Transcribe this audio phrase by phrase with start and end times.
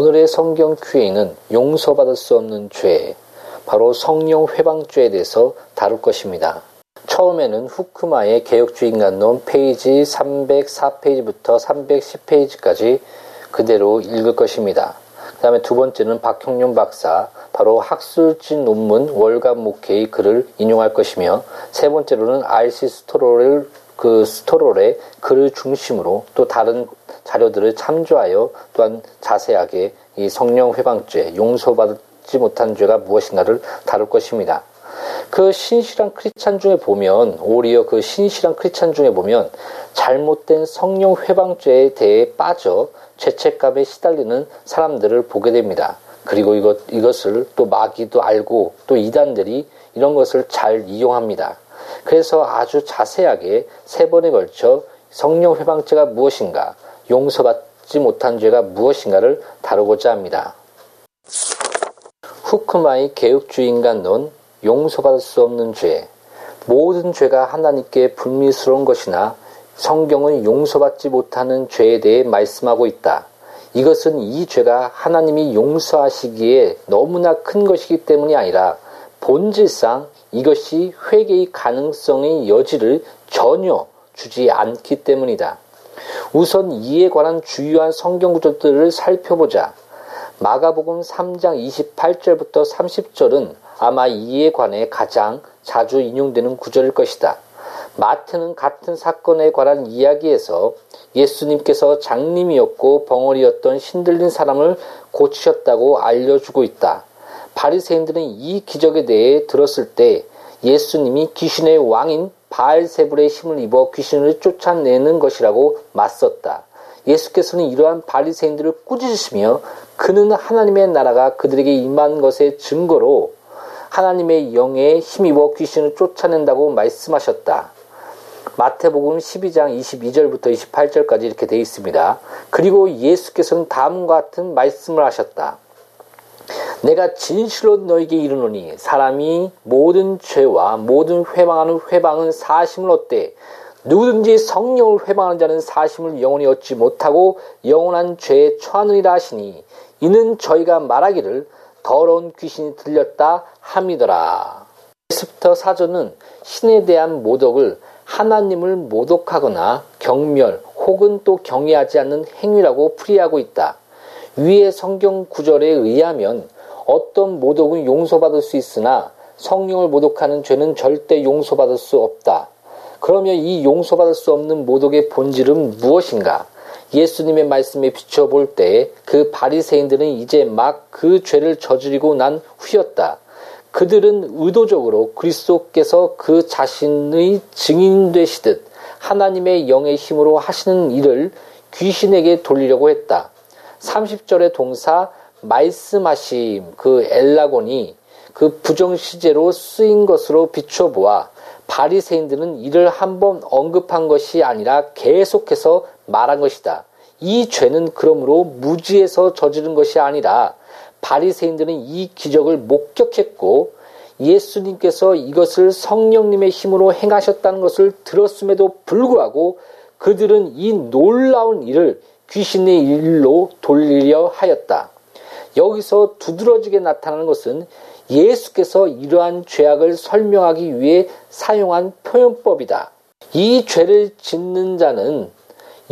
[0.00, 3.14] 오늘의 성경 Q&A는 용서받을 수 없는 죄,
[3.66, 6.62] 바로 성령 훼방죄에 대해서 다룰 것입니다.
[7.06, 13.00] 처음에는 후크마의 개혁주의인간론 페이지 304페이지부터 310페이지까지
[13.50, 14.94] 그대로 읽을 것입니다.
[15.34, 21.90] 그 다음에 두 번째는 박형룡 박사, 바로 학술지 논문 월간 목회의 글을 인용할 것이며 세
[21.90, 23.68] 번째로는 RC 스프로울
[24.00, 26.88] 그 스프로울의 글을 중심으로 또 다른
[27.24, 34.62] 자료들을 참조하여 또한 자세하게 이 성령 회방죄, 용서받지 못한 죄가 무엇인가를 다룰 것입니다.
[35.28, 39.50] 그 신실한 크리스찬 중에 보면 오히려 그 신실한 크리스찬 중에 보면
[39.92, 45.98] 잘못된 성령 회방죄에 대해 빠져 죄책감에 시달리는 사람들을 보게 됩니다.
[46.24, 51.58] 그리고 이것 이것을 또 마귀도 알고 또 이단들이 이런 것을 잘 이용합니다.
[52.04, 56.76] 그래서 아주 자세하게 세 번에 걸쳐 성령 회방죄가 무엇인가,
[57.10, 60.54] 용서받지 못한 죄가 무엇인가를 다루고자 합니다.
[62.44, 64.30] 후크마의 개혁주의인간론
[64.64, 66.08] 용서받을 수 없는 죄
[66.66, 69.34] 모든 죄가 하나님께 불미스러운 것이나
[69.76, 73.26] 성경은 용서받지 못하는 죄에 대해 말씀하고 있다.
[73.72, 78.76] 이것은 이 죄가 하나님이 용서하시기에 너무나 큰 것이기 때문이 아니라
[79.20, 85.58] 본질상 이것이 회개의 가능성의 여지를 전혀 주지 않기 때문이다.
[86.32, 89.74] 우선 이에 관한 주요한 성경 구절들을 살펴보자.
[90.38, 91.56] 마가복음 3장
[91.96, 97.38] 28절부터 30절은 아마 이에 관해 가장 자주 인용되는 구절일 것이다.
[97.96, 100.74] 마트는 같은 사건에 관한 이야기에서
[101.14, 104.76] 예수님께서 장님이었고 벙어리였던 신들린 사람을
[105.10, 107.04] 고치셨다고 알려주고 있다.
[107.60, 110.24] 바리새인들은 이 기적에 대해 들었을 때
[110.64, 116.62] 예수님이 귀신의 왕인 바알세불의 힘을 입어 귀신을 쫓아내는 것이라고 맞섰다.
[117.06, 119.60] 예수께서는 이러한 바리새인들을 꾸짖으시며
[119.96, 123.34] 그는 하나님의 나라가 그들에게 임한 것의 증거로
[123.90, 127.72] 하나님의 영에 힘입어 귀신을 쫓아낸다고 말씀하셨다.
[128.56, 132.20] 마태복음 12장 22절부터 28절까지 이렇게 되어 있습니다.
[132.48, 135.58] 그리고 예수께서는 다음과 같은 말씀을 하셨다.
[136.82, 143.34] 내가 진실로 너에게 이르노니 사람이 모든 죄와 모든 회방하는 회방은 사심을 얻되
[143.84, 149.64] 누구든지 성령을 회방하는 자는 사심을 영원히 얻지 못하고 영원한 죄에 처하느니라 하시니
[150.00, 151.48] 이는 저희가 말하기를
[151.82, 154.66] 더러운 귀신이 들렸다 함이더라.
[155.10, 163.76] 에스부터 사전은 신에 대한 모독을 하나님을 모독하거나 경멸 혹은 또 경외하지 않는 행위라고 풀이하고 있다.
[164.36, 166.48] 위의 성경 구절에 의하면
[166.90, 172.48] 어떤 모독은 용서받을 수 있으나 성령을 모독하는 죄는 절대 용서받을 수 없다.
[173.00, 176.46] 그러면 이 용서받을 수 없는 모독의 본질은 무엇인가?
[176.92, 183.18] 예수님의 말씀에 비춰볼 때 그 바리새인들은 이제 막 그 죄를 저지르고 난 후였다.
[183.70, 188.64] 그들은 의도적으로 그리스도께서 그 자신의 증인 되시듯
[188.98, 191.30] 하나님의 영의 힘으로 하시는 일을
[191.72, 193.30] 귀신에게 돌리려고 했다.
[193.78, 195.10] 30절의 동사
[195.42, 197.96] 말씀하심 그 엘라곤이
[198.32, 201.30] 그 부정시제로 쓰인 것으로 비춰보아
[201.66, 206.84] 바리새인들은 이를 한 번 언급한 것이 아니라 계속해서 말한 것이다.
[207.20, 210.54] 이 죄는 그러므로 무지에서 저지른 것이 아니라
[211.00, 213.72] 바리새인들은 이 기적을 목격했고
[214.20, 219.58] 예수님께서 이것을 성령님의 힘으로 행하셨다는 것을 들었음에도 불구하고
[219.98, 222.00] 그들은 이 놀라운 일을
[222.30, 224.89] 귀신의 일로 돌리려 하였다.
[225.56, 227.66] 여기서 두드러지게 나타나는 것은
[228.08, 232.90] 예수께서 이러한 죄악을 설명하기 위해 사용한 표현법이다.
[233.34, 235.30] 이 죄를 짓는 자는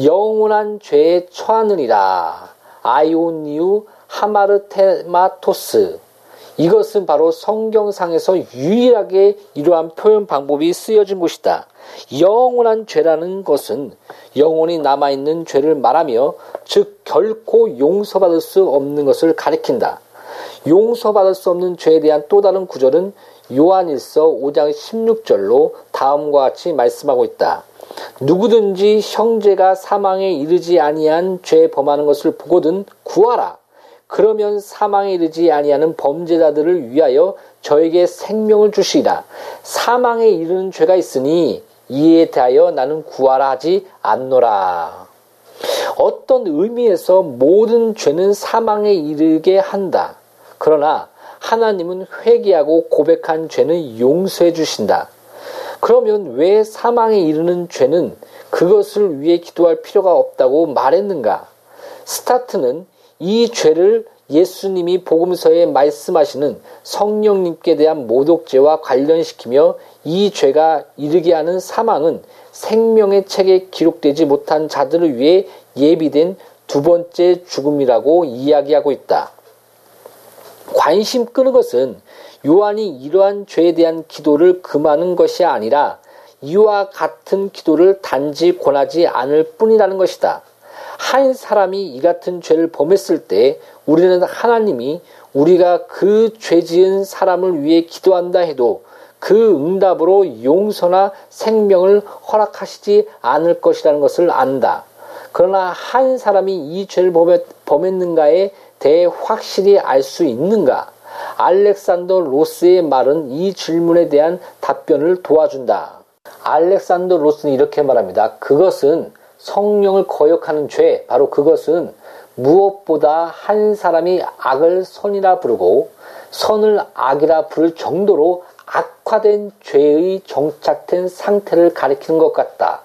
[0.03, 2.55] 영원한 죄에 처하느니라.
[2.83, 6.01] 아이오니우 하마르테마토스.
[6.59, 11.67] 이것은 바로 성경상에서 유일하게 이러한 표현 방법이 쓰여진 것이다.
[12.21, 13.93] 영원한 죄라는 것은
[14.37, 16.35] 영원히 남아있는 죄를 말하며
[16.65, 20.01] 즉 결코 용서받을 수 없는 것을 가리킨다.
[20.67, 23.13] 용서받을 수 없는 죄에 대한 또 다른 구절은
[23.57, 27.63] 요한일서 5장 16절로 다음과 같이 말씀하고 있다.
[28.21, 33.59] 누구든지 형제가 사망에 이르지 아니한 죄 범하는 것을 보거든 구하라.
[34.09, 39.25] 그러면 사망에 이르지 아니하는 범죄자들을 위하여 저에게 생명을 주시리라.
[39.63, 45.07] 사망에 이르는 죄가 있으니 이에 대하여 나는 구하라 하지 않노라.
[45.99, 50.17] 어떤 의미에서 모든 죄는 사망에 이르게 한다.
[50.57, 51.09] 그러나
[51.41, 55.09] 하나님은 회개하고 고백한 죄는 용서해 주신다.
[55.81, 58.17] 그러면 왜 사망에 이르는 죄는
[58.51, 61.47] 그것을 위해 기도할 필요가 없다고 말했는가?
[62.05, 62.87] 스타트는
[63.19, 72.23] 이 죄를 예수님이 복음서에 말씀하시는 성령님께 대한 모독죄와 관련시키며 이 죄가 이르게 하는 사망은
[72.53, 76.37] 생명의 책에 기록되지 못한 자들을 위해 예비된
[76.67, 79.31] 두 번째 죽음이라고 이야기하고 있다.
[80.75, 81.97] 관심 끄는 것은
[82.47, 85.99] 요한이 이러한 죄에 대한 기도를 금하는 것이 아니라
[86.43, 90.43] 이와 같은 기도를 단지 권하지 않을 뿐이라는 것이다.
[90.99, 95.01] 한 사람이 이 같은 죄를 범했을 때 우리는 하나님이
[95.33, 98.83] 우리가 그 죄 지은 사람을 위해 기도한다 해도
[99.19, 104.85] 그 응답으로 용서나 생명을 허락하시지 않을 것이라는 것을 안다.
[105.33, 107.13] 그러나 한 사람이 이 죄를
[107.65, 110.91] 범했는가에 대해 확실히 알 수 있는가?
[111.37, 116.01] 알렉산더 로스의 말은 이 질문에 대한 답변을 도와준다.
[116.43, 118.35] 알렉산더 로스는 이렇게 말합니다.
[118.39, 121.95] 그것은 성령을 거역하는 죄, 바로 그것은
[122.35, 125.91] 무엇보다 한 사람이 악을 선이라 부르고
[126.31, 132.83] 선을 악이라 부를 정도로 악화된 죄의 정착된 상태를 가리키는 것 같다.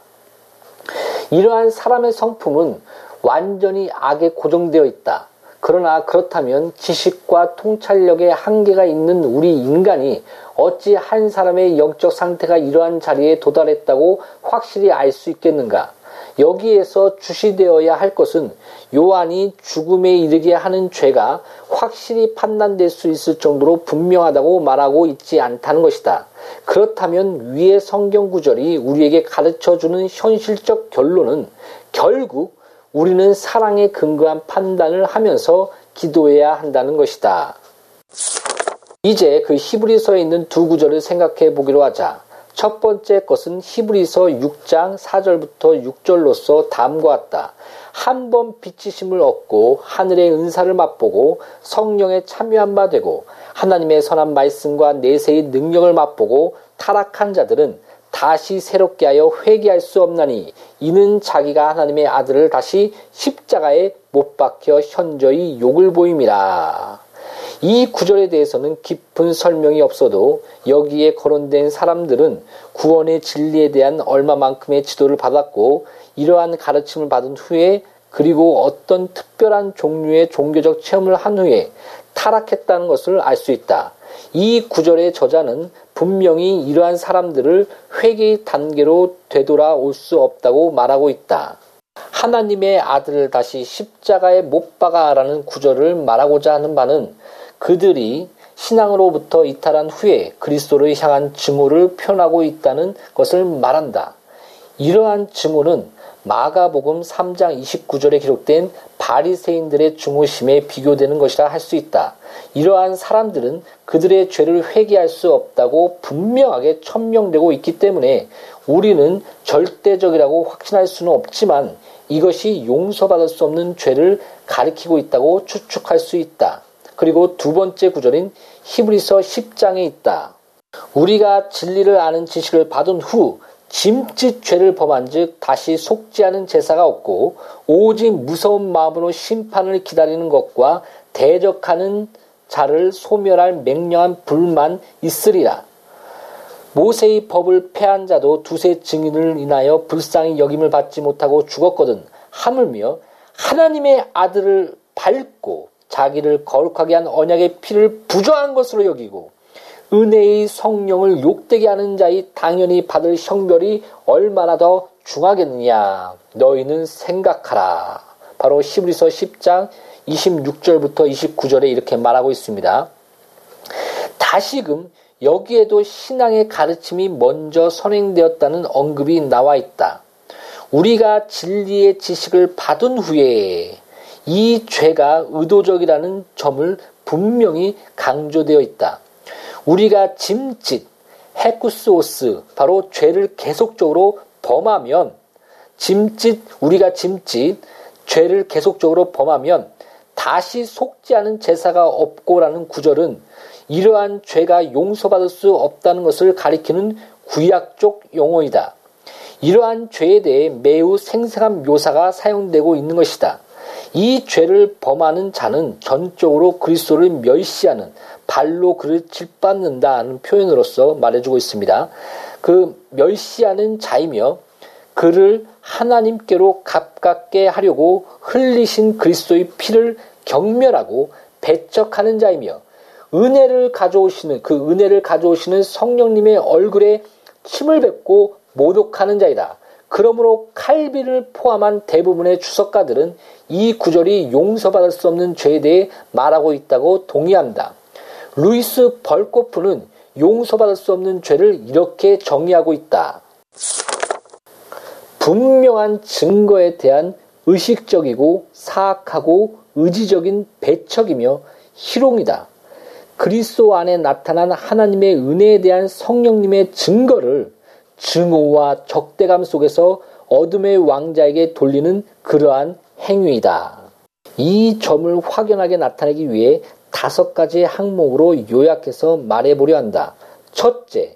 [1.30, 2.82] 이러한 사람의 성품은
[3.22, 5.28] 완전히 악에 고정되어 있다.
[5.60, 10.24] 그러나 그렇다면 지식과 통찰력에 한계가 있는 우리 인간이
[10.56, 15.94] 어찌 한 사람의 영적 상태가 이러한 자리에 도달했다고 확실히 알 수 있겠는가?
[16.40, 18.52] 여기에서 주시되어야 할 것은
[18.94, 26.28] 요한이 죽음에 이르게 하는 죄가 확실히 판단될 수 있을 정도로 분명하다고 말하고 있지 않다는 것이다.
[26.66, 31.48] 그렇다면 위의 성경 구절이 우리에게 가르쳐 주는 현실적 결론은
[31.92, 32.56] 결국
[32.92, 37.56] 우리는 사랑에 근거한 판단을 하면서 기도해야 한다는 것이다.
[39.04, 42.22] 이제 그 히브리서에 있는 두 구절을 생각해 보기로 하자.
[42.54, 47.54] 첫 번째 것은 히브리서 6장 4절부터 6절로서 다음과 같다.
[47.92, 55.92] 한번 비치심을 얻고 하늘의 은사를 맛보고 성령에 참여한 바 되고 하나님의 선한 말씀과 내세의 능력을
[55.94, 57.80] 맛보고 타락한 자들은
[58.12, 65.60] 다시 새롭게 하여 회개할 수 없나니 이는 자기가 하나님의 아들을 다시 십자가에 못 박혀 현저히
[65.60, 67.00] 욕을 보임이라.
[67.63, 72.44] 이 구절에 대해서는 깊은 설명이 없어도 여기에 거론된 사람들은
[72.74, 75.86] 구원의 진리에 대한 얼마만큼의 지도를 받았고
[76.18, 81.71] 이러한 가르침을 받은 후에 그리고 어떤 특별한 종류의 종교적 체험을 한 후에
[82.15, 83.94] 타락했다는 것을 알 수 있다.
[84.33, 87.68] 이 구절의 저자는 분명히 이러한 사람들을
[88.04, 91.60] 회개의 단계로 되돌아올 수 없다고 말하고 있다.
[91.95, 97.15] 하나님의 아들을 다시 십자가에 못 박아라는 구절을 말하고자 하는 바는
[97.63, 104.15] 그들이 신앙으로부터 이탈한 후에 그리스도를 향한 증오를 표현하고 있다는 것을 말한다.
[104.77, 105.89] 이러한 증오는
[106.24, 112.15] 마가복음 3장 29절에 기록된 바리새인들의 증오심에 비교되는 것이라 할 수 있다.
[112.54, 118.27] 이러한 사람들은 그들의 죄를 회개할 수 없다고 분명하게 천명되고 있기 때문에
[118.67, 121.77] 우리는 절대적이라고 확신할 수는 없지만
[122.10, 126.62] 이것이 용서받을 수 없는 죄를 가리키고 있다고 추측할 수 있다.
[127.03, 128.31] 그리고 두 번째 구절인
[128.63, 130.36] 히브리서 10장에 있다.
[130.93, 137.36] 우리가 진리를 아는 지식을 받은 후 짐짓 죄를 범한 즉 다시 속지 않은 제사가 없고
[137.67, 142.07] 오직 무서운 마음으로 심판을 기다리는 것과 대적하는
[142.48, 145.65] 자를 소멸할 맹령한 불만 있으리라.
[146.72, 152.05] 모세의 법을 폐한 자도 두세 증인을 인하여 불쌍히 여김을 받지 못하고 죽었거든.
[152.29, 153.00] 하물며
[153.36, 159.30] 하나님의 아들을 밟고 자기를 거룩하게 한 언약의 피를 부정한 것으로 여기고
[159.94, 168.02] 은혜의 성령을 욕되게 하는 자의 당연히 받을 형별이 얼마나 더 중하겠느냐 너희는 생각하라
[168.40, 169.70] 바로 히브리서 10장
[170.08, 172.90] 26절부터 29절에 이렇게 말하고 있습니다.
[174.18, 180.02] 다시금 여기에도 신앙의 가르침이 먼저 선행되었다는 언급이 나와 있다.
[180.72, 183.83] 우리가 진리의 지식을 받은 후에
[184.25, 189.00] 이 죄가 의도적이라는 점을 분명히 강조되어 있다.
[189.65, 190.88] 우리가 짐짓,
[191.38, 195.13] 헤쿠스오스, 바로 죄를 계속적으로 범하면,
[195.77, 197.60] 짐짓, 우리가 짐짓,
[198.06, 199.72] 죄를 계속적으로 범하면
[200.15, 203.20] 다시 속지 않은 제사가 없고라는 구절은
[203.68, 208.75] 이러한 죄가 용서받을 수 없다는 것을 가리키는 구약적 용어이다.
[209.42, 213.39] 이러한 죄에 대해 매우 생생한 묘사가 사용되고 있는 것이다.
[213.94, 217.92] 이 죄를 범하는 자는 전적으로 그리스도를 멸시하는
[218.26, 221.90] 발로 그를 짓밟는다는 표현으로서 말해주고 있습니다.
[222.42, 224.40] 그 멸시하는 자이며
[224.94, 232.62] 그를 하나님께로 가깝게 하려고 흘리신 그리스도의 피를 경멸하고 배척하는 자이며
[233.14, 237.04] 은혜를 가져오시는 그 은혜를 가져오시는 성령님의 얼굴에
[237.44, 239.58] 침을 뱉고 모독하는 자이다.
[239.94, 243.16] 그러므로 칼비를 포함한 대부분의 주석가들은
[243.48, 247.76] 이 구절이 용서받을 수 없는 죄에 대해 말하고 있다고 동의한다.
[248.36, 249.84] 루이스 벌코프는
[250.18, 253.22] 용서받을 수 없는 죄를 이렇게 정의하고 있다.
[255.20, 257.14] 분명한 증거에 대한
[257.46, 261.42] 의식적이고 사악하고 의지적인 배척이며
[261.76, 262.48] 희롱이다.
[263.16, 267.54] 그리스도 안에 나타난 하나님의 은혜에 대한 성령님의 증거를
[268.03, 273.79] 증오와 적대감 속에서 어둠의 왕자에게 돌리는 그러한 행위이다.
[274.38, 280.15] 이 점을 확연하게 나타내기 위해 다섯 가지 항목으로 요약해서 말해보려 한다.
[280.51, 281.15] 첫째,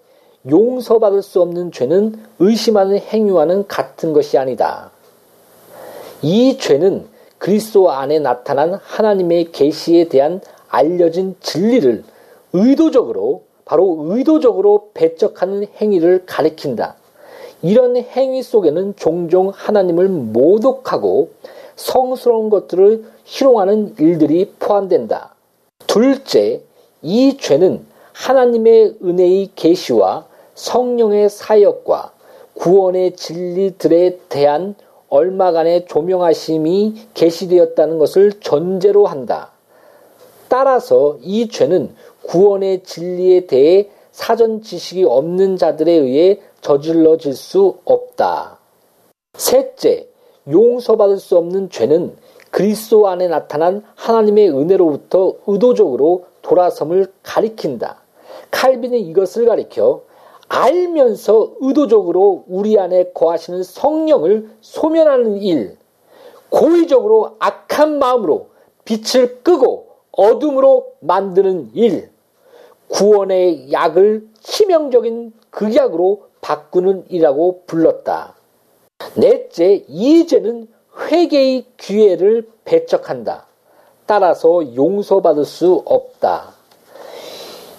[0.50, 4.91] 용서받을 수 없는 죄는 의심하는 행위와는 같은 것이 아니다.
[6.22, 7.06] 이 죄는
[7.38, 12.03] 그리스도 안에 나타난 하나님의 계시에 대한 알려진 진리를
[12.53, 16.96] 의도적으로 바로 의도적으로 배척하는 행위를 가리킨다.
[17.62, 21.32] 이런 행위 속에는 종종 하나님을 모독하고
[21.76, 25.36] 성스러운 것들을 희롱하는 일들이 포함된다.
[25.86, 26.62] 둘째,
[27.02, 32.14] 이 죄는 하나님의 은혜의 계시와 성령의 사역과
[32.54, 34.76] 구원의 진리들에 대한
[35.10, 39.52] 얼마간의 조명하심이 계시되었다는 것을 전제로 한다.
[40.48, 41.94] 따라서 이 죄는
[42.28, 48.60] 구원의 진리에 대해 사전 지식이 없는 자들에 의해 저질러질 수 없다.
[49.34, 50.10] 셋째,
[50.50, 52.16] 용서받을 수 없는 죄는
[52.52, 58.02] 그리스도 안에 나타난 하나님의 은혜로부터 의도적으로 돌아섬을 가리킨다.
[58.52, 60.04] 칼빈은 이것을 가리켜
[60.50, 65.78] 알면서 의도적으로 우리 안에 거하시는 성령을 소멸하는 일,
[66.50, 68.48] 고의적으로 악한 마음으로
[68.86, 72.10] 빛을 끄고 어둠으로 만드는 일,
[72.89, 78.36] 구원의 약을 치명적인 극약으로 바꾸는 일이라고 불렀다.
[79.15, 80.67] 넷째, 이 죄는
[81.00, 83.46] 회개의 기회를 배척한다.
[84.06, 86.53] 따라서 용서받을 수 없다.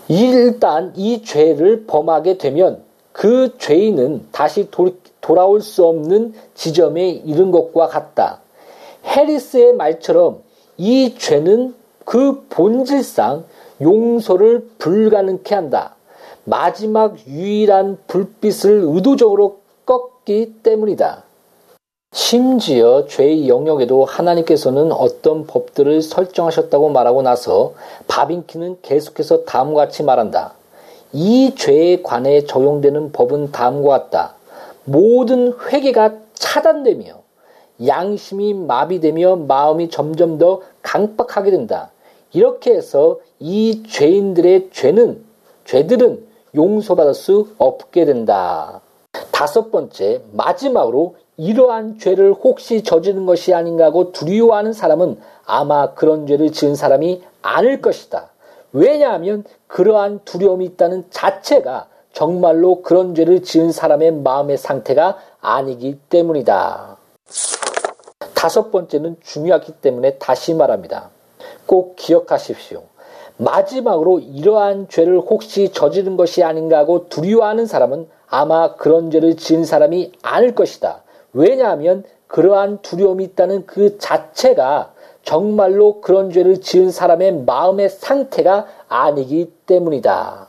[0.09, 7.89] 일단 이 죄를 범하게 되면 그 죄인은 다시 도, 돌아올 수 없는 지점에 이른 것과
[7.89, 8.41] 같다.
[9.05, 10.43] 해리스의 말처럼
[10.77, 11.75] 이 죄는
[12.05, 13.45] 그 본질상
[13.81, 15.95] 용서를 불가능케 한다.
[16.45, 21.25] 마지막 유일한 불빛을 의도적으로 꺾기 때문이다.
[22.13, 27.75] 심지어 죄의 영역에도 하나님께서는 어떤 법들을 설정하셨다고 말하고 나서
[28.07, 30.55] 바빙키는 계속해서 다음과 같이 말한다.
[31.13, 34.35] 이 죄에 관해 적용되는 법은 다음과 같다.
[34.85, 37.13] 모든 회개가 차단되며
[37.87, 41.91] 양심이 마비되며 마음이 점점 더 강박하게 된다.
[42.33, 45.25] 이렇게 해서 이 죄인들의 죄는
[45.65, 48.81] 죄들은 용서받을 수 없게 된다.
[49.31, 56.53] 다섯 번째, 마지막으로 이러한 죄를 혹시 저지른 것이 아닌가 하고 두려워하는 사람은 아마 그런 죄를
[56.53, 58.31] 지은 사람이 아닐 것이다.
[58.73, 66.97] 왜냐하면 그러한 두려움이 있다는 자체가 정말로 그런 죄를 지은 사람의 마음의 상태가 아니기 때문이다.
[68.35, 71.11] 다섯 번째는 중요하기 때문에 다시 말합니다.
[71.69, 72.83] 꼭 기억하십시오.
[73.37, 80.13] 마지막으로 이러한 죄를 혹시 저지른 것이 아닌가 하고 두려워하는 사람은 아마 그런 죄를 지은 사람이
[80.23, 81.03] 아닐 것이다.
[81.33, 90.48] 왜냐하면 그러한 두려움이 있다는 그 자체가 정말로 그런 죄를 지은 사람의 마음의 상태가 아니기 때문이다.